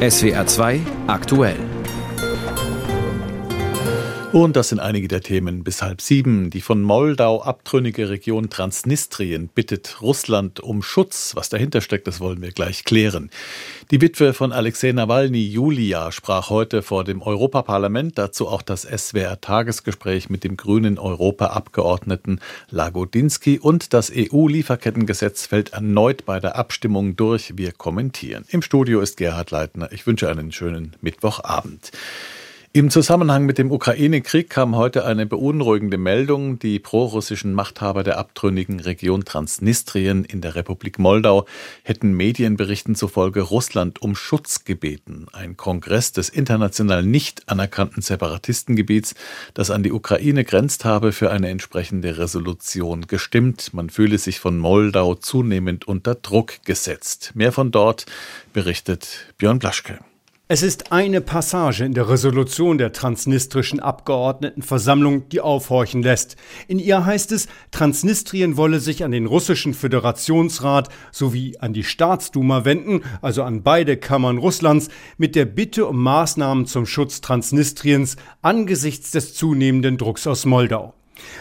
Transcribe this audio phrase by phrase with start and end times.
[0.00, 1.75] SWR 2 aktuell.
[4.36, 6.50] Und das sind einige der Themen bis halb sieben.
[6.50, 11.34] Die von Moldau abtrünnige Region Transnistrien bittet Russland um Schutz.
[11.34, 13.30] Was dahinter steckt, das wollen wir gleich klären.
[13.90, 18.18] Die Witwe von Alexei Nawalny, Julia, sprach heute vor dem Europaparlament.
[18.18, 23.58] Dazu auch das SWR-Tagesgespräch mit dem grünen Europaabgeordneten Lagodinsky.
[23.58, 27.56] Und das EU-Lieferkettengesetz fällt erneut bei der Abstimmung durch.
[27.56, 28.44] Wir kommentieren.
[28.50, 29.90] Im Studio ist Gerhard Leitner.
[29.92, 31.90] Ich wünsche einen schönen Mittwochabend.
[32.76, 36.58] Im Zusammenhang mit dem Ukraine-Krieg kam heute eine beunruhigende Meldung.
[36.58, 41.46] Die prorussischen Machthaber der abtrünnigen Region Transnistrien in der Republik Moldau
[41.84, 45.24] hätten Medienberichten zufolge Russland um Schutz gebeten.
[45.32, 49.14] Ein Kongress des international nicht anerkannten Separatistengebiets,
[49.54, 53.72] das an die Ukraine grenzt, habe für eine entsprechende Resolution gestimmt.
[53.72, 57.32] Man fühle sich von Moldau zunehmend unter Druck gesetzt.
[57.32, 58.04] Mehr von dort
[58.52, 60.00] berichtet Björn Blaschke.
[60.48, 66.36] Es ist eine Passage in der Resolution der transnistrischen Abgeordnetenversammlung, die aufhorchen lässt.
[66.68, 72.64] In ihr heißt es, Transnistrien wolle sich an den russischen Föderationsrat sowie an die Staatsduma
[72.64, 74.88] wenden, also an beide Kammern Russlands,
[75.18, 80.94] mit der Bitte um Maßnahmen zum Schutz Transnistriens angesichts des zunehmenden Drucks aus Moldau.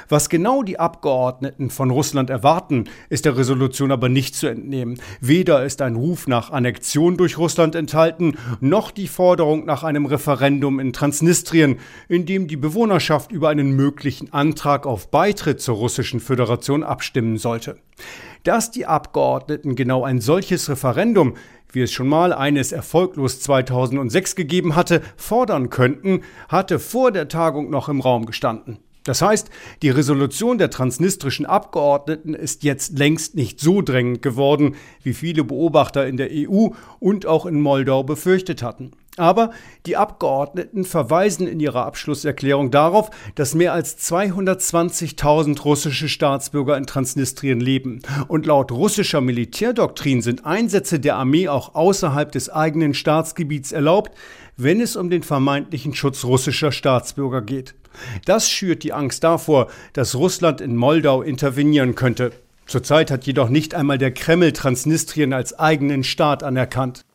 [0.09, 4.99] Was genau die Abgeordneten von Russland erwarten, ist der Resolution aber nicht zu entnehmen.
[5.21, 10.79] Weder ist ein Ruf nach Annexion durch Russland enthalten, noch die Forderung nach einem Referendum
[10.79, 16.83] in Transnistrien, in dem die Bewohnerschaft über einen möglichen Antrag auf Beitritt zur Russischen Föderation
[16.83, 17.77] abstimmen sollte.
[18.43, 21.35] Dass die Abgeordneten genau ein solches Referendum,
[21.71, 27.69] wie es schon mal eines erfolglos 2006 gegeben hatte, fordern könnten, hatte vor der Tagung
[27.69, 28.77] noch im Raum gestanden.
[29.05, 29.51] Das heißt,
[29.83, 36.07] die Resolution der transnistrischen Abgeordneten ist jetzt längst nicht so drängend geworden, wie viele Beobachter
[36.07, 38.91] in der EU und auch in Moldau befürchtet hatten.
[39.15, 39.51] Aber
[39.85, 47.59] die Abgeordneten verweisen in ihrer Abschlusserklärung darauf, dass mehr als 220.000 russische Staatsbürger in Transnistrien
[47.59, 48.01] leben.
[48.27, 54.17] Und laut russischer Militärdoktrin sind Einsätze der Armee auch außerhalb des eigenen Staatsgebiets erlaubt,
[54.57, 57.75] wenn es um den vermeintlichen Schutz russischer Staatsbürger geht.
[58.25, 62.31] Das schürt die Angst davor, dass Russland in Moldau intervenieren könnte.
[62.65, 67.05] Zurzeit hat jedoch nicht einmal der Kreml Transnistrien als eigenen Staat anerkannt.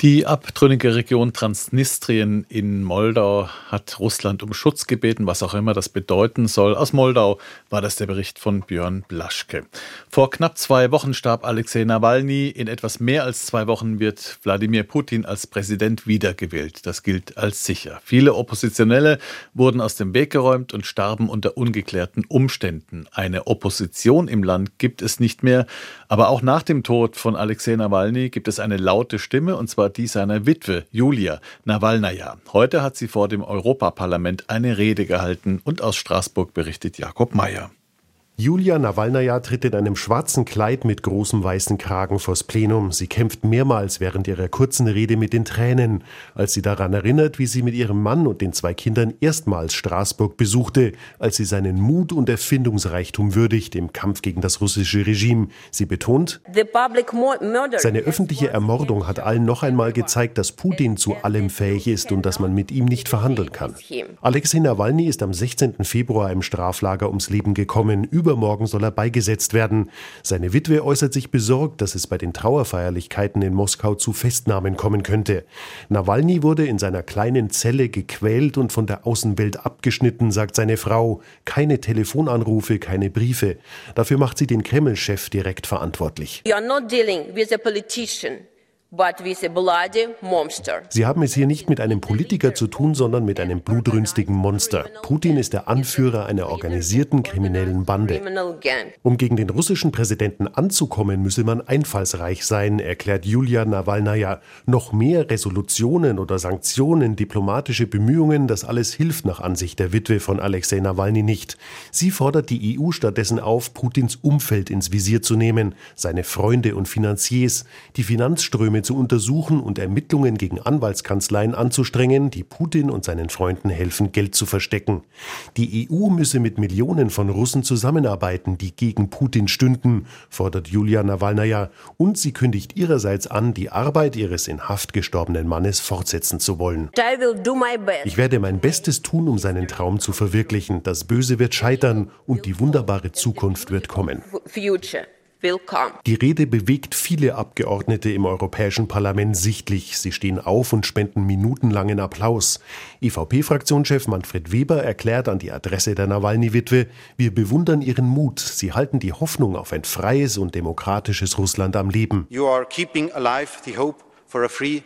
[0.00, 5.88] Die abtrünnige Region Transnistrien in Moldau hat Russland um Schutz gebeten, was auch immer das
[5.88, 6.76] bedeuten soll.
[6.76, 9.66] Aus Moldau war das der Bericht von Björn Blaschke.
[10.08, 12.46] Vor knapp zwei Wochen starb Alexei Nawalny.
[12.46, 16.86] In etwas mehr als zwei Wochen wird Wladimir Putin als Präsident wiedergewählt.
[16.86, 18.00] Das gilt als sicher.
[18.04, 19.18] Viele Oppositionelle
[19.52, 23.08] wurden aus dem Weg geräumt und starben unter ungeklärten Umständen.
[23.10, 25.66] Eine Opposition im Land gibt es nicht mehr.
[26.06, 29.87] Aber auch nach dem Tod von Alexei Nawalny gibt es eine laute Stimme, und zwar
[29.88, 32.36] die seiner Witwe Julia Nawalnaja.
[32.52, 37.70] Heute hat sie vor dem Europaparlament eine Rede gehalten und aus Straßburg berichtet Jakob Mayer.
[38.40, 42.92] Julia Nawalnaja tritt in einem schwarzen Kleid mit großem weißen Kragen vors Plenum.
[42.92, 46.04] Sie kämpft mehrmals während ihrer kurzen Rede mit den Tränen,
[46.36, 50.36] als sie daran erinnert, wie sie mit ihrem Mann und den zwei Kindern erstmals Straßburg
[50.36, 55.48] besuchte, als sie seinen Mut und Erfindungsreichtum würdigt im Kampf gegen das russische Regime.
[55.72, 56.40] Sie betont,
[57.78, 62.24] seine öffentliche Ermordung hat allen noch einmal gezeigt, dass Putin zu allem fähig ist und
[62.24, 63.74] dass man mit ihm nicht verhandeln kann.
[64.20, 65.82] Alexei Nawalny ist am 16.
[65.82, 68.04] Februar im Straflager ums Leben gekommen.
[68.04, 69.90] Über Übermorgen soll er beigesetzt werden.
[70.22, 75.02] Seine Witwe äußert sich besorgt, dass es bei den Trauerfeierlichkeiten in Moskau zu Festnahmen kommen
[75.02, 75.46] könnte.
[75.88, 81.22] Nawalny wurde in seiner kleinen Zelle gequält und von der Außenwelt abgeschnitten, sagt seine Frau.
[81.46, 83.56] Keine Telefonanrufe, keine Briefe.
[83.94, 86.42] Dafür macht sie den Kreml-Chef direkt verantwortlich.
[86.46, 88.40] You are not dealing with a politician.
[90.88, 94.86] Sie haben es hier nicht mit einem Politiker zu tun, sondern mit einem blutrünstigen Monster.
[95.02, 98.22] Putin ist der Anführer einer organisierten kriminellen Bande.
[99.02, 104.40] Um gegen den russischen Präsidenten anzukommen, müsse man einfallsreich sein, erklärt Julia Nawalnaja.
[104.64, 110.40] Noch mehr Resolutionen oder Sanktionen, diplomatische Bemühungen, das alles hilft nach Ansicht der Witwe von
[110.40, 111.58] Alexei Nawalny nicht.
[111.90, 116.88] Sie fordert die EU stattdessen auf, Putins Umfeld ins Visier zu nehmen, seine Freunde und
[116.88, 123.28] Finanziers, die Finanzströme Probleme zu untersuchen und Ermittlungen gegen Anwaltskanzleien anzustrengen, die Putin und seinen
[123.28, 125.02] Freunden helfen, Geld zu verstecken.
[125.56, 131.70] Die EU müsse mit Millionen von Russen zusammenarbeiten, die gegen Putin stünden, fordert Julia Nawalnaja,
[131.96, 136.90] und sie kündigt ihrerseits an, die Arbeit ihres in Haft gestorbenen Mannes fortsetzen zu wollen.
[138.04, 140.82] Ich werde mein Bestes tun, um seinen Traum zu verwirklichen.
[140.82, 144.22] Das Böse wird scheitern und die wunderbare Zukunft wird kommen.
[145.40, 145.94] Willkommen.
[146.06, 149.98] Die Rede bewegt viele Abgeordnete im Europäischen Parlament sichtlich.
[149.98, 152.60] Sie stehen auf und spenden minutenlangen Applaus.
[153.00, 156.86] EVP-Fraktionschef Manfred Weber erklärt an die Adresse der Nawalny-Witwe,
[157.16, 158.40] wir bewundern ihren Mut.
[158.40, 162.26] Sie halten die Hoffnung auf ein freies und demokratisches Russland am Leben.
[162.30, 164.82] You are keeping alive the hope for a free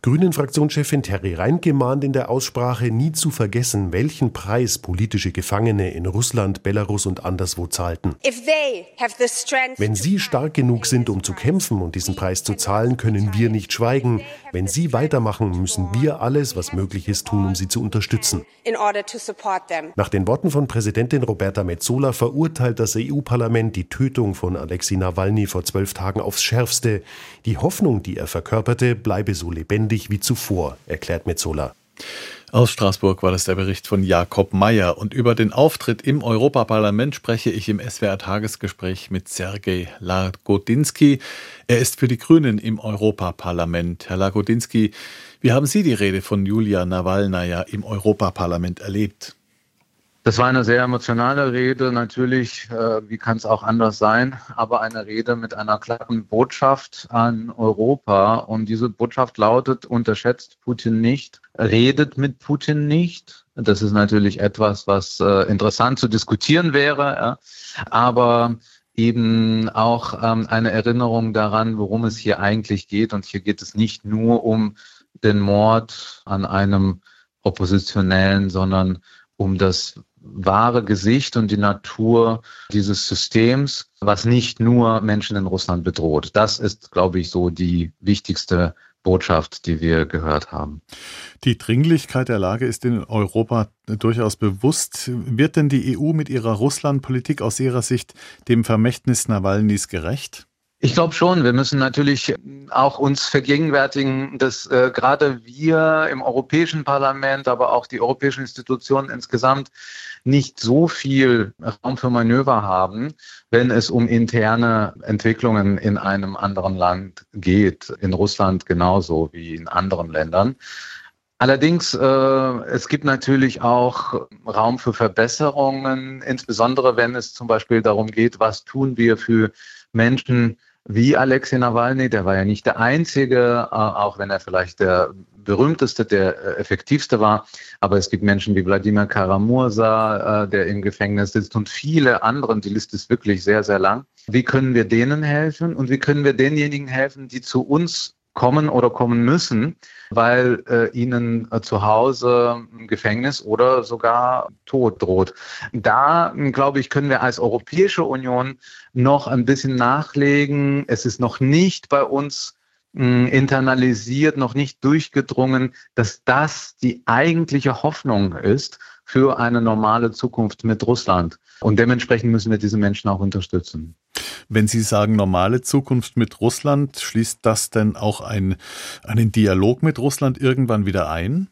[0.00, 6.06] Grünen-Fraktionschefin Terry Reinke mahnt in der Aussprache nie zu vergessen, welchen Preis politische Gefangene in
[6.06, 8.14] Russland, Belarus und anderswo zahlten.
[9.76, 13.50] Wenn sie stark genug sind, um zu kämpfen und diesen Preis zu zahlen, können wir
[13.50, 14.22] nicht schweigen.
[14.52, 18.46] Wenn sie weitermachen, müssen wir alles, was möglich ist, tun, um sie zu unterstützen.
[19.96, 25.46] Nach den Worten von Präsidentin Roberta Metsola verurteilt das EU-Parlament die Tötung von Alexei Nawalny
[25.46, 27.02] vor zwölf Tagen aufs Schärfste.
[27.44, 31.74] Die Hoffnung, die er verkörpert, verkörperte, bleibe so lebendig wie zuvor, erklärt Metzola.
[32.52, 34.98] Aus Straßburg war das der Bericht von Jakob Mayer.
[34.98, 41.18] Und über den Auftritt im Europaparlament spreche ich im SWR-Tagesgespräch mit Sergej Lagodinsky.
[41.66, 44.08] Er ist für die Grünen im Europaparlament.
[44.08, 44.90] Herr Lagodinsky,
[45.40, 49.34] wie haben Sie die Rede von Julia Nawalnaja im Europaparlament erlebt?
[50.24, 54.80] Das war eine sehr emotionale Rede, natürlich, äh, wie kann es auch anders sein, aber
[54.80, 58.36] eine Rede mit einer klaren Botschaft an Europa.
[58.36, 63.46] Und diese Botschaft lautet, unterschätzt Putin nicht, redet mit Putin nicht.
[63.56, 67.38] Das ist natürlich etwas, was äh, interessant zu diskutieren wäre, ja.
[67.90, 68.58] aber
[68.94, 73.12] eben auch ähm, eine Erinnerung daran, worum es hier eigentlich geht.
[73.12, 74.76] Und hier geht es nicht nur um
[75.24, 77.00] den Mord an einem
[77.42, 79.00] Oppositionellen, sondern
[79.36, 82.42] um das wahre Gesicht und die Natur
[82.72, 86.30] dieses Systems, was nicht nur Menschen in Russland bedroht.
[86.34, 90.80] Das ist, glaube ich, so die wichtigste Botschaft, die wir gehört haben.
[91.44, 95.10] Die Dringlichkeit der Lage ist in Europa durchaus bewusst.
[95.12, 98.14] Wird denn die EU mit ihrer Russlandpolitik aus Ihrer Sicht
[98.48, 100.46] dem Vermächtnis Nawalnys gerecht?
[100.84, 101.44] Ich glaube schon.
[101.44, 102.34] Wir müssen natürlich
[102.70, 109.08] auch uns vergegenwärtigen, dass äh, gerade wir im Europäischen Parlament, aber auch die europäischen Institutionen
[109.08, 109.70] insgesamt
[110.24, 113.14] nicht so viel Raum für Manöver haben,
[113.52, 117.90] wenn es um interne Entwicklungen in einem anderen Land geht.
[118.00, 120.56] In Russland genauso wie in anderen Ländern.
[121.38, 128.08] Allerdings, äh, es gibt natürlich auch Raum für Verbesserungen, insbesondere wenn es zum Beispiel darum
[128.08, 129.52] geht, was tun wir für
[129.92, 130.58] Menschen,
[130.88, 135.12] wie Alexei Nawalny, der war ja nicht der Einzige, äh, auch wenn er vielleicht der
[135.44, 137.46] berühmteste, der äh, effektivste war.
[137.80, 142.60] Aber es gibt Menschen wie Wladimir Karamursa, äh, der im Gefängnis sitzt und viele anderen.
[142.60, 144.04] Die Liste ist wirklich sehr, sehr lang.
[144.26, 148.68] Wie können wir denen helfen und wie können wir denjenigen helfen, die zu uns kommen
[148.68, 149.76] oder kommen müssen,
[150.10, 155.34] weil äh, ihnen äh, zu Hause Gefängnis oder sogar Tod droht.
[155.72, 158.58] Da, glaube ich, können wir als Europäische Union
[158.92, 160.84] noch ein bisschen nachlegen.
[160.88, 162.54] Es ist noch nicht bei uns
[162.92, 170.64] mh, internalisiert, noch nicht durchgedrungen, dass das die eigentliche Hoffnung ist für eine normale Zukunft
[170.64, 171.38] mit Russland.
[171.60, 173.94] Und dementsprechend müssen wir diese Menschen auch unterstützen.
[174.48, 178.56] Wenn Sie sagen normale Zukunft mit Russland, schließt das denn auch ein,
[179.02, 181.48] einen Dialog mit Russland irgendwann wieder ein?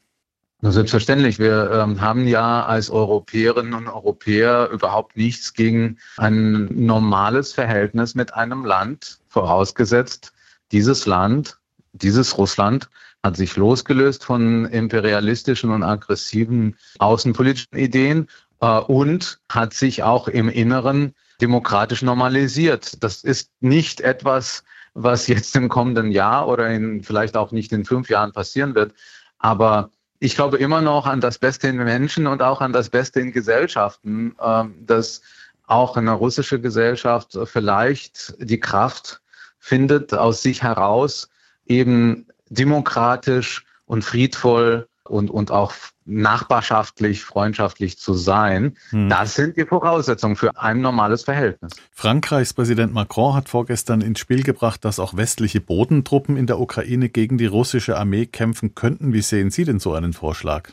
[0.62, 1.38] Na, selbstverständlich.
[1.38, 8.34] Wir ähm, haben ja als Europäerinnen und Europäer überhaupt nichts gegen ein normales Verhältnis mit
[8.34, 10.32] einem Land, vorausgesetzt,
[10.70, 11.59] dieses Land,
[11.92, 12.88] dieses Russland
[13.22, 18.28] hat sich losgelöst von imperialistischen und aggressiven außenpolitischen Ideen
[18.60, 23.02] äh, und hat sich auch im Inneren demokratisch normalisiert.
[23.02, 27.84] Das ist nicht etwas, was jetzt im kommenden Jahr oder in, vielleicht auch nicht in
[27.84, 28.94] fünf Jahren passieren wird.
[29.38, 33.20] Aber ich glaube immer noch an das Beste in Menschen und auch an das Beste
[33.20, 35.22] in Gesellschaften, äh, dass
[35.66, 39.20] auch eine russische Gesellschaft vielleicht die Kraft
[39.60, 41.28] findet, aus sich heraus
[41.70, 45.72] eben demokratisch und friedvoll und, und auch
[46.04, 48.76] nachbarschaftlich, freundschaftlich zu sein.
[48.90, 49.08] Hm.
[49.08, 51.72] Das sind die Voraussetzungen für ein normales Verhältnis.
[51.92, 57.08] Frankreichs Präsident Macron hat vorgestern ins Spiel gebracht, dass auch westliche Bodentruppen in der Ukraine
[57.08, 59.12] gegen die russische Armee kämpfen könnten.
[59.12, 60.70] Wie sehen Sie denn so einen Vorschlag?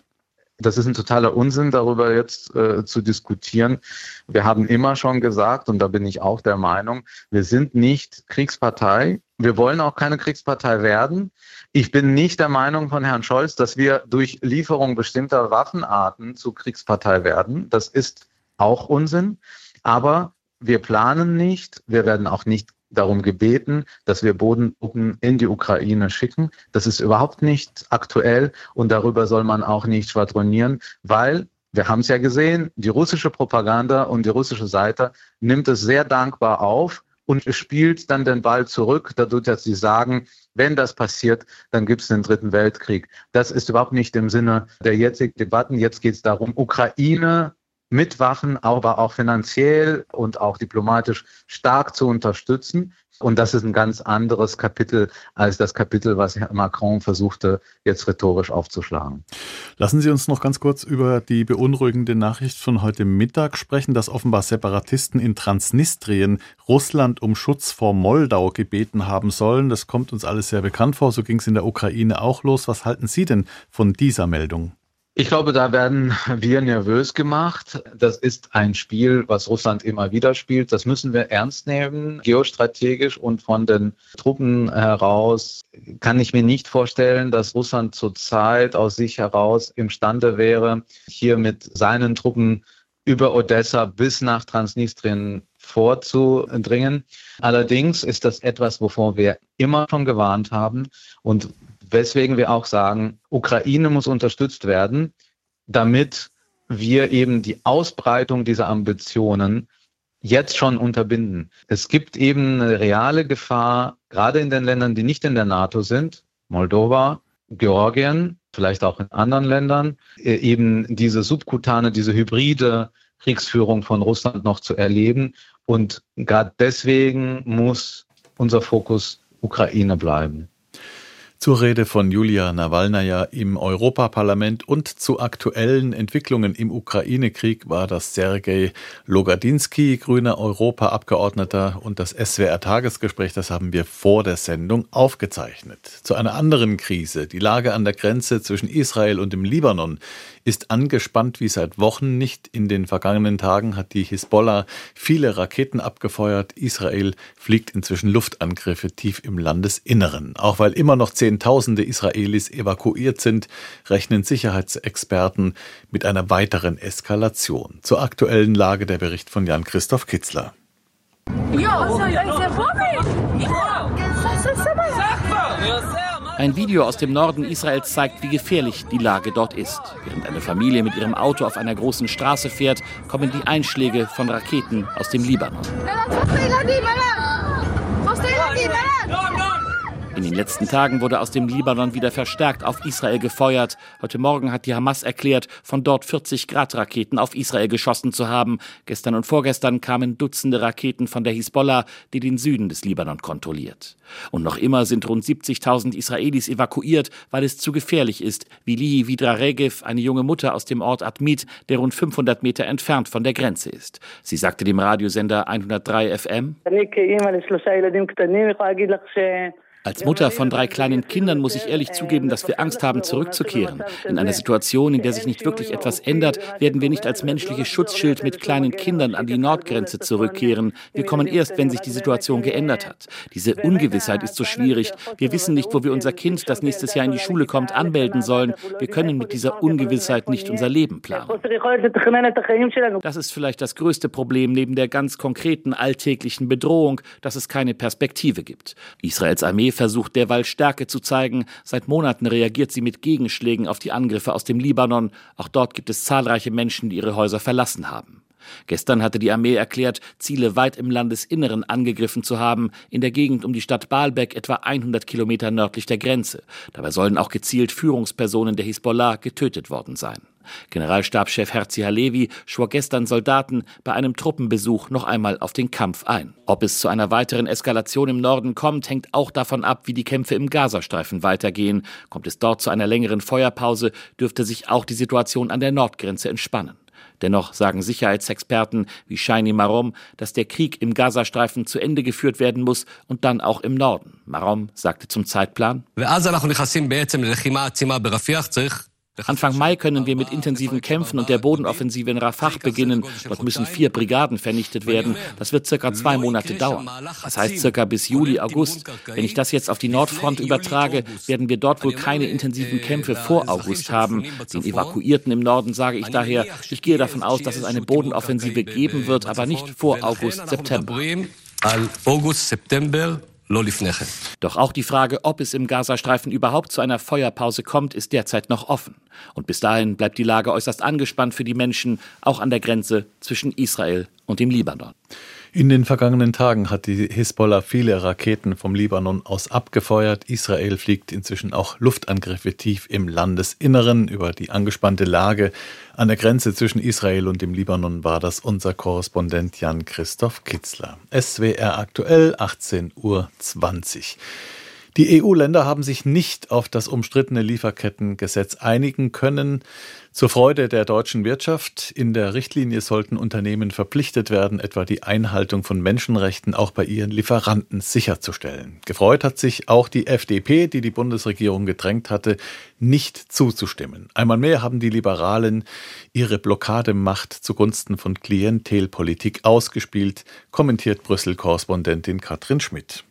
[0.60, 3.80] Das ist ein totaler Unsinn, darüber jetzt äh, zu diskutieren.
[4.28, 8.28] Wir haben immer schon gesagt, und da bin ich auch der Meinung, wir sind nicht
[8.28, 9.22] Kriegspartei.
[9.38, 11.32] Wir wollen auch keine Kriegspartei werden.
[11.74, 16.54] Ich bin nicht der Meinung von Herrn Scholz, dass wir durch Lieferung bestimmter Waffenarten zu
[16.54, 17.70] Kriegspartei werden.
[17.70, 19.38] Das ist auch Unsinn.
[19.84, 25.48] Aber wir planen nicht, wir werden auch nicht darum gebeten, dass wir Bodentruppen in die
[25.48, 26.52] Ukraine schicken.
[26.72, 32.00] Das ist überhaupt nicht aktuell und darüber soll man auch nicht schwadronieren, weil wir haben
[32.00, 37.04] es ja gesehen, die russische Propaganda und die russische Seite nimmt es sehr dankbar auf
[37.26, 42.02] und spielt dann den Ball zurück, dadurch, dass sie sagen, wenn das passiert, dann gibt
[42.02, 43.10] es den Dritten Weltkrieg.
[43.34, 45.78] Das ist überhaupt nicht im Sinne der jetzigen Debatten.
[45.78, 47.54] Jetzt geht es darum, Ukraine
[47.90, 52.94] mit Waffen, aber auch finanziell und auch diplomatisch stark zu unterstützen.
[53.20, 58.08] Und das ist ein ganz anderes Kapitel als das Kapitel, was Herr Macron versuchte, jetzt
[58.08, 59.24] rhetorisch aufzuschlagen.
[59.78, 64.10] Lassen Sie uns noch ganz kurz über die beunruhigende Nachricht von heute Mittag sprechen, dass
[64.10, 69.70] offenbar Separatisten in Transnistrien Russland um Schutz vor Moldau gebeten haben sollen.
[69.70, 71.12] Das kommt uns alles sehr bekannt vor.
[71.12, 72.68] So ging es in der Ukraine auch los.
[72.68, 74.77] Was halten Sie denn von dieser Meldung?
[75.20, 77.82] Ich glaube, da werden wir nervös gemacht.
[77.98, 80.72] Das ist ein Spiel, was Russland immer wieder spielt.
[80.72, 85.62] Das müssen wir ernst nehmen, geostrategisch und von den Truppen heraus
[86.02, 91.64] kann ich mir nicht vorstellen, dass Russland zurzeit aus sich heraus imstande wäre, hier mit
[91.64, 92.64] seinen Truppen
[93.04, 97.06] über Odessa bis nach Transnistrien vorzudringen.
[97.42, 100.90] Allerdings ist das etwas, wovor wir immer schon gewarnt haben
[101.24, 101.50] und
[101.90, 105.14] weswegen wir auch sagen, Ukraine muss unterstützt werden,
[105.68, 106.30] damit
[106.68, 109.68] wir eben die Ausbreitung dieser Ambitionen
[110.22, 111.52] jetzt schon unterbinden.
[111.68, 115.82] Es gibt eben eine reale Gefahr, gerade in den Ländern, die nicht in der NATO
[115.82, 122.90] sind, Moldova, Georgien, vielleicht auch in anderen Ländern, äh, eben diese subkutane, diese hybride
[123.20, 125.34] Kriegsführung von Russland noch zu erleben.
[125.66, 128.06] Und gerade deswegen muss
[128.38, 130.50] unser Fokus Ukraine bleiben
[131.40, 138.16] zur Rede von Julia Nawalnaja im Europaparlament und zu aktuellen Entwicklungen im Ukraine-Krieg war das
[138.16, 138.74] Sergei
[139.06, 145.80] Logadinsky, grüner Europaabgeordneter, und das SWR-Tagesgespräch, das haben wir vor der Sendung aufgezeichnet.
[146.04, 150.00] Zu einer anderen Krise, die Lage an der Grenze zwischen Israel und dem Libanon,
[150.48, 152.48] ist angespannt wie seit Wochen nicht.
[152.48, 154.66] In den vergangenen Tagen hat die Hisbollah
[154.96, 156.54] viele Raketen abgefeuert.
[156.54, 160.38] Israel fliegt inzwischen Luftangriffe tief im Landesinneren.
[160.38, 163.50] Auch weil immer noch Zehntausende Israelis evakuiert sind,
[163.90, 165.56] rechnen Sicherheitsexperten
[165.92, 167.80] mit einer weiteren Eskalation.
[167.82, 170.54] Zur aktuellen Lage der Bericht von Jan-Christoph Kitzler.
[171.58, 171.86] Ja,
[176.38, 179.82] ein Video aus dem Norden Israels zeigt, wie gefährlich die Lage dort ist.
[180.06, 184.30] Während eine Familie mit ihrem Auto auf einer großen Straße fährt, kommen die Einschläge von
[184.30, 185.60] Raketen aus dem Libanon.
[190.18, 193.76] In den letzten Tagen wurde aus dem Libanon wieder verstärkt auf Israel gefeuert.
[194.04, 198.28] Heute Morgen hat die Hamas erklärt, von dort 40 Grad Raketen auf Israel geschossen zu
[198.28, 198.60] haben.
[198.86, 203.98] Gestern und vorgestern kamen Dutzende Raketen von der Hisbollah, die den Süden des Libanon kontrolliert.
[204.30, 209.08] Und noch immer sind rund 70.000 Israelis evakuiert, weil es zu gefährlich ist, wie Lihi
[209.08, 213.24] Vidra Regev, eine junge Mutter aus dem Ort Admit, der rund 500 Meter entfernt von
[213.24, 214.00] der Grenze ist.
[214.22, 216.58] Sie sagte dem Radiosender 103 FM,
[219.88, 223.82] als Mutter von drei kleinen Kindern muss ich ehrlich zugeben, dass wir Angst haben, zurückzukehren.
[224.06, 227.70] In einer Situation, in der sich nicht wirklich etwas ändert, werden wir nicht als menschliches
[227.70, 230.74] Schutzschild mit kleinen Kindern an die Nordgrenze zurückkehren.
[230.94, 233.06] Wir kommen erst, wenn sich die Situation geändert hat.
[233.34, 234.92] Diese Ungewissheit ist so schwierig.
[235.18, 238.22] Wir wissen nicht, wo wir unser Kind, das nächstes Jahr in die Schule kommt, anmelden
[238.22, 238.56] sollen.
[238.80, 241.30] Wir können mit dieser Ungewissheit nicht unser Leben planen.
[243.02, 247.74] Das ist vielleicht das größte Problem neben der ganz konkreten alltäglichen Bedrohung, dass es keine
[247.74, 248.76] Perspektive gibt.
[249.02, 251.46] Israels Armee versucht derweil Stärke zu zeigen.
[251.64, 255.12] Seit Monaten reagiert sie mit Gegenschlägen auf die Angriffe aus dem Libanon.
[255.38, 258.24] Auch dort gibt es zahlreiche Menschen, die ihre Häuser verlassen haben.
[258.68, 263.46] Gestern hatte die Armee erklärt, Ziele weit im Landesinneren angegriffen zu haben, in der Gegend
[263.46, 266.44] um die Stadt Baalbek etwa 100 Kilometer nördlich der Grenze.
[266.74, 270.18] Dabei sollen auch gezielt Führungspersonen der Hisbollah getötet worden sein.
[270.70, 276.34] Generalstabschef Herzi Halevi schwor gestern Soldaten bei einem Truppenbesuch noch einmal auf den Kampf ein.
[276.46, 280.04] Ob es zu einer weiteren Eskalation im Norden kommt, hängt auch davon ab, wie die
[280.04, 281.86] Kämpfe im Gazastreifen weitergehen.
[282.10, 286.30] Kommt es dort zu einer längeren Feuerpause, dürfte sich auch die Situation an der Nordgrenze
[286.30, 286.78] entspannen.
[287.22, 292.64] Dennoch sagen Sicherheitsexperten wie Shiny Marom, dass der Krieg im Gazastreifen zu Ende geführt werden
[292.64, 294.22] muss und dann auch im Norden.
[294.26, 295.84] Marom sagte zum Zeitplan,
[299.26, 303.04] Anfang Mai können wir mit intensiven Kämpfen und der Bodenoffensive in Rafah beginnen.
[303.28, 305.16] Dort müssen vier Brigaden vernichtet werden.
[305.40, 306.88] Das wird circa zwei Monate dauern.
[307.24, 308.84] Das heißt circa bis Juli, August.
[309.06, 313.16] Wenn ich das jetzt auf die Nordfront übertrage, werden wir dort wohl keine intensiven Kämpfe
[313.16, 314.24] vor August haben.
[314.54, 318.64] Den Evakuierten im Norden sage ich daher, ich gehe davon aus, dass es eine Bodenoffensive
[318.64, 321.00] geben wird, aber nicht vor August, September.
[324.40, 328.50] Doch auch die Frage, ob es im Gazastreifen überhaupt zu einer Feuerpause kommt, ist derzeit
[328.50, 328.96] noch offen.
[329.34, 333.06] Und bis dahin bleibt die Lage äußerst angespannt für die Menschen, auch an der Grenze
[333.22, 334.94] zwischen Israel und dem Libanon.
[335.54, 340.26] In den vergangenen Tagen hat die Hisbollah viele Raketen vom Libanon aus abgefeuert.
[340.26, 345.52] Israel fliegt inzwischen auch Luftangriffe tief im Landesinneren über die angespannte Lage
[345.96, 350.98] an der Grenze zwischen Israel und dem Libanon war das unser Korrespondent Jan Christoph Kitzler.
[351.18, 353.30] SWR aktuell 18.20 Uhr.
[354.98, 359.62] Die EU-Länder haben sich nicht auf das umstrittene Lieferkettengesetz einigen können.
[360.12, 361.92] Zur Freude der deutschen Wirtschaft.
[361.92, 367.12] In der Richtlinie sollten Unternehmen verpflichtet werden, etwa die Einhaltung von Menschenrechten auch bei ihren
[367.12, 368.80] Lieferanten sicherzustellen.
[368.88, 372.38] Gefreut hat sich auch die FDP, die die Bundesregierung gedrängt hatte,
[372.80, 374.10] nicht zuzustimmen.
[374.16, 375.64] Einmal mehr haben die Liberalen
[376.12, 383.04] ihre Blockademacht zugunsten von Klientelpolitik ausgespielt, kommentiert Brüssel-Korrespondentin Katrin Schmidt.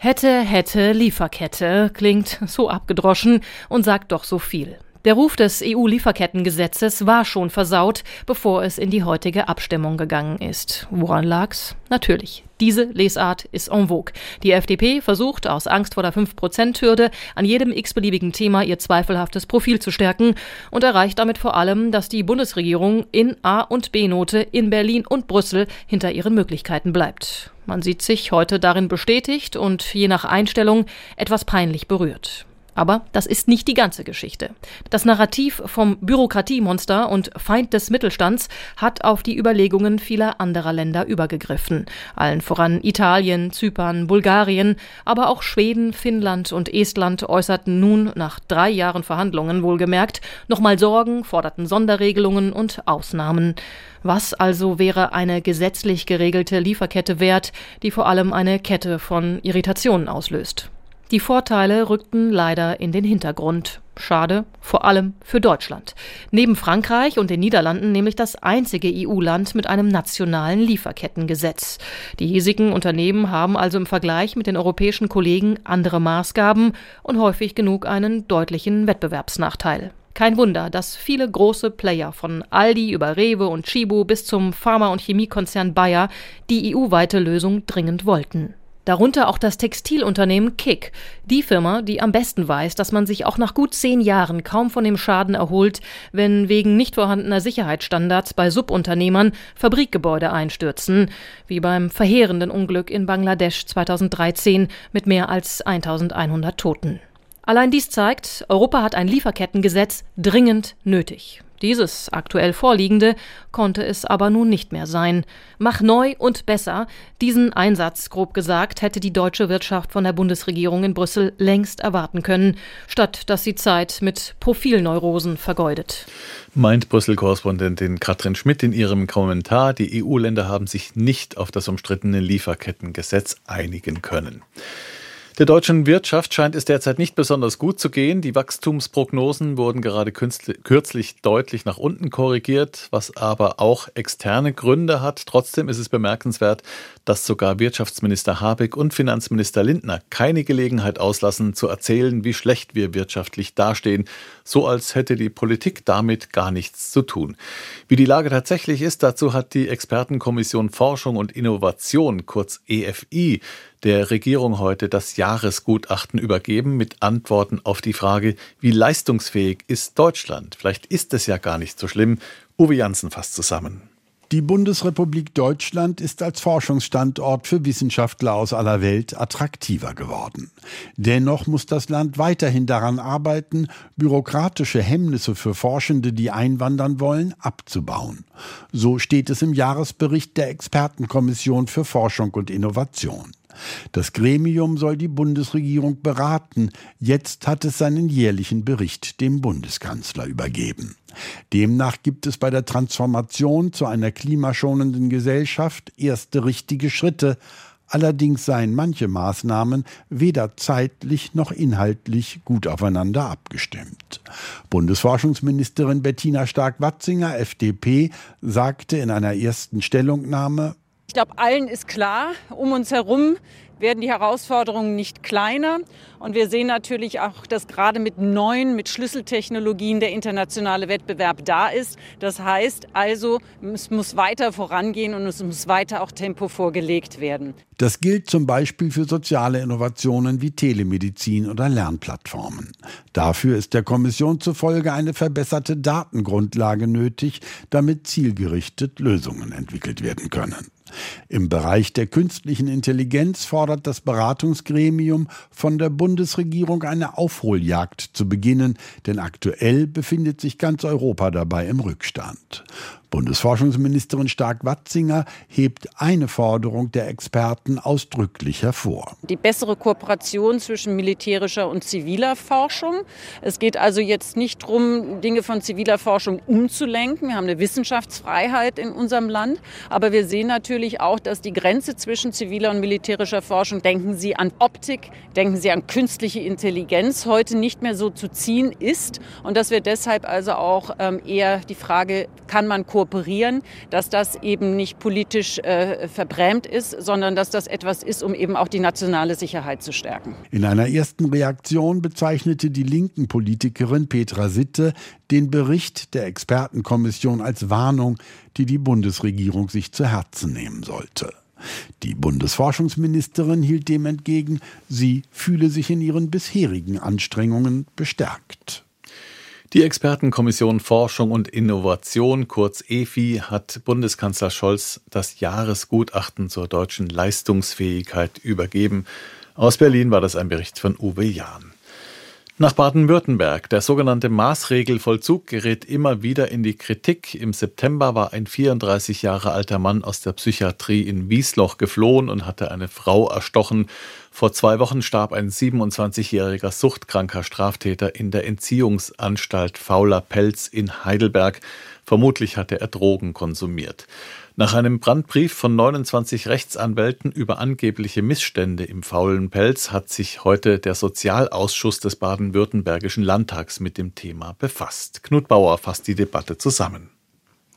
[0.00, 4.78] Hätte, hätte, Lieferkette klingt so abgedroschen und sagt doch so viel.
[5.04, 10.88] Der Ruf des EU-Lieferkettengesetzes war schon versaut, bevor es in die heutige Abstimmung gegangen ist.
[10.90, 11.76] Woran lag's?
[11.88, 12.42] Natürlich.
[12.58, 14.12] Diese Lesart ist en vogue.
[14.42, 19.78] Die FDP versucht aus Angst vor der 5%-Hürde an jedem x-beliebigen Thema ihr zweifelhaftes Profil
[19.78, 20.34] zu stärken
[20.72, 25.28] und erreicht damit vor allem, dass die Bundesregierung in A- und B-Note in Berlin und
[25.28, 27.52] Brüssel hinter ihren Möglichkeiten bleibt.
[27.66, 30.86] Man sieht sich heute darin bestätigt und je nach Einstellung
[31.16, 32.46] etwas peinlich berührt.
[32.78, 34.50] Aber das ist nicht die ganze Geschichte.
[34.88, 41.04] Das Narrativ vom Bürokratiemonster und Feind des Mittelstands hat auf die Überlegungen vieler anderer Länder
[41.04, 41.86] übergegriffen.
[42.14, 48.70] Allen voran Italien, Zypern, Bulgarien, aber auch Schweden, Finnland und Estland äußerten nun nach drei
[48.70, 53.56] Jahren Verhandlungen wohlgemerkt nochmal Sorgen, forderten Sonderregelungen und Ausnahmen.
[54.04, 60.06] Was also wäre eine gesetzlich geregelte Lieferkette wert, die vor allem eine Kette von Irritationen
[60.06, 60.70] auslöst?
[61.10, 63.80] Die Vorteile rückten leider in den Hintergrund.
[63.96, 65.94] Schade, vor allem für Deutschland.
[66.30, 71.78] Neben Frankreich und den Niederlanden nämlich das einzige EU-Land mit einem nationalen Lieferkettengesetz.
[72.18, 76.72] Die hiesigen Unternehmen haben also im Vergleich mit den europäischen Kollegen andere Maßgaben
[77.02, 79.92] und häufig genug einen deutlichen Wettbewerbsnachteil.
[80.12, 84.92] Kein Wunder, dass viele große Player von Aldi über Rewe und Chibo bis zum Pharma-
[84.92, 86.10] und Chemiekonzern Bayer
[86.50, 88.54] die EU-weite Lösung dringend wollten.
[88.88, 90.92] Darunter auch das Textilunternehmen Kick,
[91.26, 94.70] die Firma, die am besten weiß, dass man sich auch nach gut zehn Jahren kaum
[94.70, 101.10] von dem Schaden erholt, wenn wegen nicht vorhandener Sicherheitsstandards bei Subunternehmern Fabrikgebäude einstürzen,
[101.46, 106.98] wie beim verheerenden Unglück in Bangladesch 2013 mit mehr als 1100 Toten.
[107.42, 111.42] Allein dies zeigt, Europa hat ein Lieferkettengesetz dringend nötig.
[111.62, 113.16] Dieses aktuell vorliegende
[113.52, 115.24] konnte es aber nun nicht mehr sein.
[115.58, 116.86] Mach neu und besser.
[117.20, 122.22] Diesen Einsatz, grob gesagt, hätte die deutsche Wirtschaft von der Bundesregierung in Brüssel längst erwarten
[122.22, 126.06] können, statt dass sie Zeit mit Profilneurosen vergeudet.
[126.54, 132.20] Meint Brüssel-Korrespondentin Katrin Schmidt in ihrem Kommentar, die EU-Länder haben sich nicht auf das umstrittene
[132.20, 134.42] Lieferkettengesetz einigen können.
[135.38, 138.20] Der deutschen Wirtschaft scheint es derzeit nicht besonders gut zu gehen.
[138.22, 145.26] Die Wachstumsprognosen wurden gerade kürzlich deutlich nach unten korrigiert, was aber auch externe Gründe hat.
[145.26, 146.64] Trotzdem ist es bemerkenswert,
[147.04, 152.92] dass sogar Wirtschaftsminister Habeck und Finanzminister Lindner keine Gelegenheit auslassen, zu erzählen, wie schlecht wir
[152.92, 154.06] wirtschaftlich dastehen,
[154.42, 157.36] so als hätte die Politik damit gar nichts zu tun.
[157.86, 163.40] Wie die Lage tatsächlich ist, dazu hat die Expertenkommission Forschung und Innovation, kurz EFI,
[163.82, 170.56] der Regierung heute das Jahresgutachten übergeben mit Antworten auf die Frage, wie leistungsfähig ist Deutschland?
[170.58, 172.18] Vielleicht ist es ja gar nicht so schlimm.
[172.58, 173.82] Uwe Janssen fasst zusammen.
[174.30, 180.50] Die Bundesrepublik Deutschland ist als Forschungsstandort für Wissenschaftler aus aller Welt attraktiver geworden.
[180.98, 188.24] Dennoch muss das Land weiterhin daran arbeiten, bürokratische Hemmnisse für Forschende, die einwandern wollen, abzubauen.
[188.70, 193.32] So steht es im Jahresbericht der Expertenkommission für Forschung und Innovation.
[193.92, 196.70] Das Gremium soll die Bundesregierung beraten.
[196.98, 200.96] Jetzt hat es seinen jährlichen Bericht dem Bundeskanzler übergeben.
[201.52, 207.38] Demnach gibt es bei der Transformation zu einer klimaschonenden Gesellschaft erste richtige Schritte,
[207.90, 214.20] Allerdings seien manche Maßnahmen weder zeitlich noch inhaltlich gut aufeinander abgestimmt.
[214.68, 218.10] Bundesforschungsministerin Bettina Stark-Watzinger, FDP,
[218.42, 220.76] sagte in einer ersten Stellungnahme,
[221.08, 223.38] Ich glaube, allen ist klar, um uns herum
[223.78, 225.78] werden die Herausforderungen nicht kleiner.
[226.18, 231.68] Und wir sehen natürlich auch, dass gerade mit neuen, mit Schlüsseltechnologien der internationale Wettbewerb da
[231.68, 231.96] ist.
[232.18, 233.38] Das heißt also,
[233.72, 237.54] es muss weiter vorangehen und es muss weiter auch Tempo vorgelegt werden.
[237.78, 242.72] Das gilt zum Beispiel für soziale Innovationen wie Telemedizin oder Lernplattformen.
[243.14, 247.40] Dafür ist der Kommission zufolge eine verbesserte Datengrundlage nötig,
[247.70, 250.66] damit zielgerichtet Lösungen entwickelt werden können.
[251.28, 258.78] Im Bereich der künstlichen Intelligenz fordert das Beratungsgremium von der Bundesregierung eine Aufholjagd zu beginnen,
[259.06, 262.64] denn aktuell befindet sich ganz Europa dabei im Rückstand.
[263.10, 269.16] Bundesforschungsministerin Stark-Watzinger hebt eine Forderung der Experten ausdrücklich hervor.
[269.22, 273.02] Die bessere Kooperation zwischen militärischer und ziviler Forschung.
[273.40, 277.28] Es geht also jetzt nicht darum, Dinge von ziviler Forschung umzulenken.
[277.28, 279.60] Wir haben eine Wissenschaftsfreiheit in unserem Land.
[279.88, 284.36] Aber wir sehen natürlich auch, dass die Grenze zwischen ziviler und militärischer Forschung, denken Sie
[284.36, 289.20] an Optik, denken Sie an künstliche Intelligenz, heute nicht mehr so zu ziehen ist.
[289.42, 294.10] Und dass wir deshalb also auch ähm, eher die Frage, kann man kooperieren, kooperieren, dass
[294.10, 298.68] das eben nicht politisch äh, verbrämt ist, sondern dass das etwas ist, um eben auch
[298.68, 300.34] die nationale Sicherheit zu stärken.
[300.50, 304.92] In einer ersten Reaktion bezeichnete die linken Politikerin Petra Sitte
[305.30, 308.18] den Bericht der Expertenkommission als Warnung,
[308.58, 311.32] die die Bundesregierung sich zu Herzen nehmen sollte.
[312.02, 318.84] Die Bundesforschungsministerin hielt dem entgegen, sie fühle sich in ihren bisherigen Anstrengungen bestärkt.
[319.74, 328.38] Die Expertenkommission Forschung und Innovation, kurz EFI, hat Bundeskanzler Scholz das Jahresgutachten zur deutschen Leistungsfähigkeit
[328.38, 329.04] übergeben.
[329.54, 331.72] Aus Berlin war das ein Bericht von Uwe Jahn.
[332.60, 333.70] Nach Baden-Württemberg.
[333.70, 337.36] Der sogenannte Maßregelvollzug gerät immer wieder in die Kritik.
[337.36, 342.46] Im September war ein 34 Jahre alter Mann aus der Psychiatrie in Wiesloch geflohen und
[342.46, 343.86] hatte eine Frau erstochen.
[344.32, 351.60] Vor zwei Wochen starb ein 27-jähriger suchtkranker Straftäter in der Entziehungsanstalt Fauler Pelz in Heidelberg.
[352.04, 354.08] Vermutlich hatte er Drogen konsumiert.
[354.60, 360.80] Nach einem Brandbrief von 29 Rechtsanwälten über angebliche Missstände im faulen Pelz hat sich heute
[360.80, 365.22] der Sozialausschuss des baden-württembergischen Landtags mit dem Thema befasst.
[365.22, 367.08] Knut Bauer fasst die Debatte zusammen.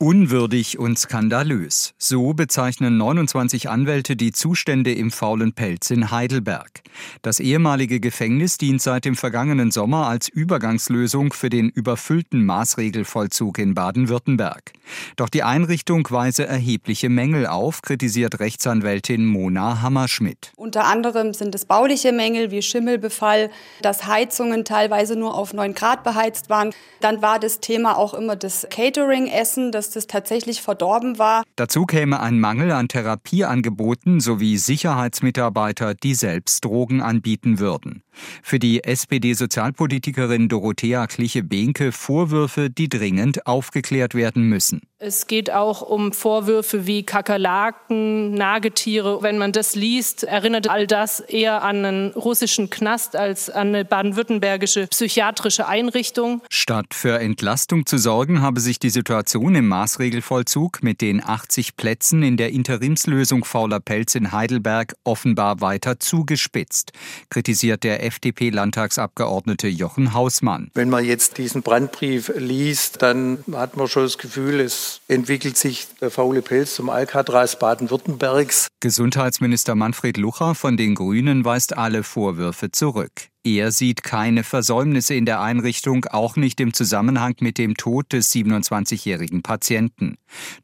[0.02, 1.94] Unwürdig und skandalös.
[1.96, 6.82] So bezeichnen 29 Anwälte die Zustände im faulen Pelz in Heidelberg.
[7.22, 13.74] Das ehemalige Gefängnis dient seit dem vergangenen Sommer als Übergangslösung für den überfüllten Maßregelvollzug in
[13.74, 14.72] Baden-Württemberg.
[15.14, 20.50] Doch die Einrichtung weise erhebliche Mängel auf, kritisiert Rechtsanwältin Mona Hammerschmidt.
[20.56, 23.50] Unter anderem sind es bauliche Mängel wie Schimmelbefall,
[23.82, 26.74] dass Heizungen teilweise nur auf 9 Grad beheizt waren.
[27.00, 31.42] Dann war das Thema auch immer das Catering-Essen, das das tatsächlich verdorben war.
[31.56, 38.02] Dazu käme ein Mangel an Therapieangeboten sowie Sicherheitsmitarbeiter, die selbst Drogen anbieten würden.
[38.42, 44.82] Für die SPD-Sozialpolitikerin Dorothea Kliche-Behnke Vorwürfe, die dringend aufgeklärt werden müssen.
[45.04, 49.20] Es geht auch um Vorwürfe wie Kakerlaken, Nagetiere.
[49.20, 53.84] Wenn man das liest, erinnert all das eher an einen russischen Knast als an eine
[53.84, 56.40] baden-württembergische psychiatrische Einrichtung.
[56.50, 62.22] Statt für Entlastung zu sorgen, habe sich die Situation im Maßregelvollzug mit den 80 Plätzen
[62.22, 66.92] in der Interimslösung Fauler Pelz in Heidelberg offenbar weiter zugespitzt,
[67.28, 70.70] kritisiert der FDP-Landtagsabgeordnete Jochen Hausmann.
[70.74, 75.86] Wenn man jetzt diesen Brandbrief liest, dann hat man schon das Gefühl, es entwickelt sich
[76.00, 78.68] der faule Pelz zum Alcatraz Baden-Württembergs.
[78.80, 83.31] Gesundheitsminister Manfred Lucher von den Grünen weist alle Vorwürfe zurück.
[83.44, 88.32] Er sieht keine Versäumnisse in der Einrichtung, auch nicht im Zusammenhang mit dem Tod des
[88.32, 90.16] 27-jährigen Patienten.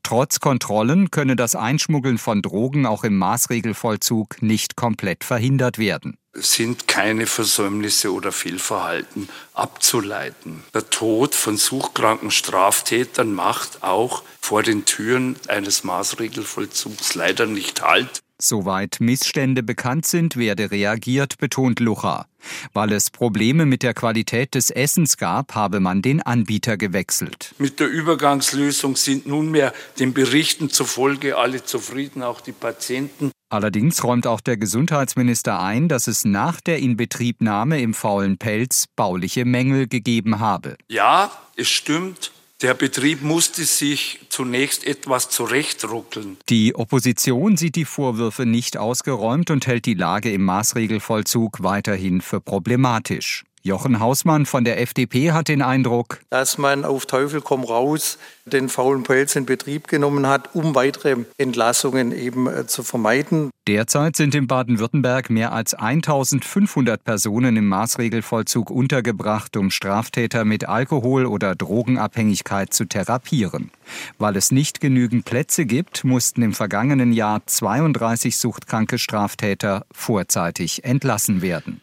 [0.04, 6.86] Trotz Kontrollen könne das Einschmuggeln von Drogen auch im Maßregelvollzug nicht komplett verhindert werden sind
[6.86, 10.62] keine Versäumnisse oder Fehlverhalten abzuleiten.
[10.74, 18.20] Der Tod von suchkranken Straftätern macht auch vor den Türen eines Maßregelvollzugs leider nicht Halt.
[18.40, 22.26] Soweit Missstände bekannt sind, werde reagiert, betont Lucha.
[22.72, 27.54] Weil es Probleme mit der Qualität des Essens gab, habe man den Anbieter gewechselt.
[27.58, 33.32] Mit der Übergangslösung sind nunmehr den Berichten zufolge alle zufrieden, auch die Patienten.
[33.50, 39.44] Allerdings räumt auch der Gesundheitsminister ein, dass es nach der Inbetriebnahme im faulen Pelz bauliche
[39.46, 40.76] Mängel gegeben habe.
[40.88, 42.30] Ja, es stimmt.
[42.60, 46.38] Der Betrieb musste sich zunächst etwas zurechtruckeln.
[46.48, 52.40] Die Opposition sieht die Vorwürfe nicht ausgeräumt und hält die Lage im Maßregelvollzug weiterhin für
[52.40, 53.44] problematisch.
[53.62, 58.68] Jochen Hausmann von der FDP hat den Eindruck, dass man auf Teufel komm raus den
[58.68, 63.50] faulen Pelz in Betrieb genommen hat, um weitere Entlassungen eben äh, zu vermeiden.
[63.66, 71.26] Derzeit sind in Baden-Württemberg mehr als 1500 Personen im Maßregelvollzug untergebracht, um Straftäter mit Alkohol-
[71.26, 73.70] oder Drogenabhängigkeit zu therapieren.
[74.16, 81.42] Weil es nicht genügend Plätze gibt, mussten im vergangenen Jahr 32 suchtkranke Straftäter vorzeitig entlassen
[81.42, 81.76] werden.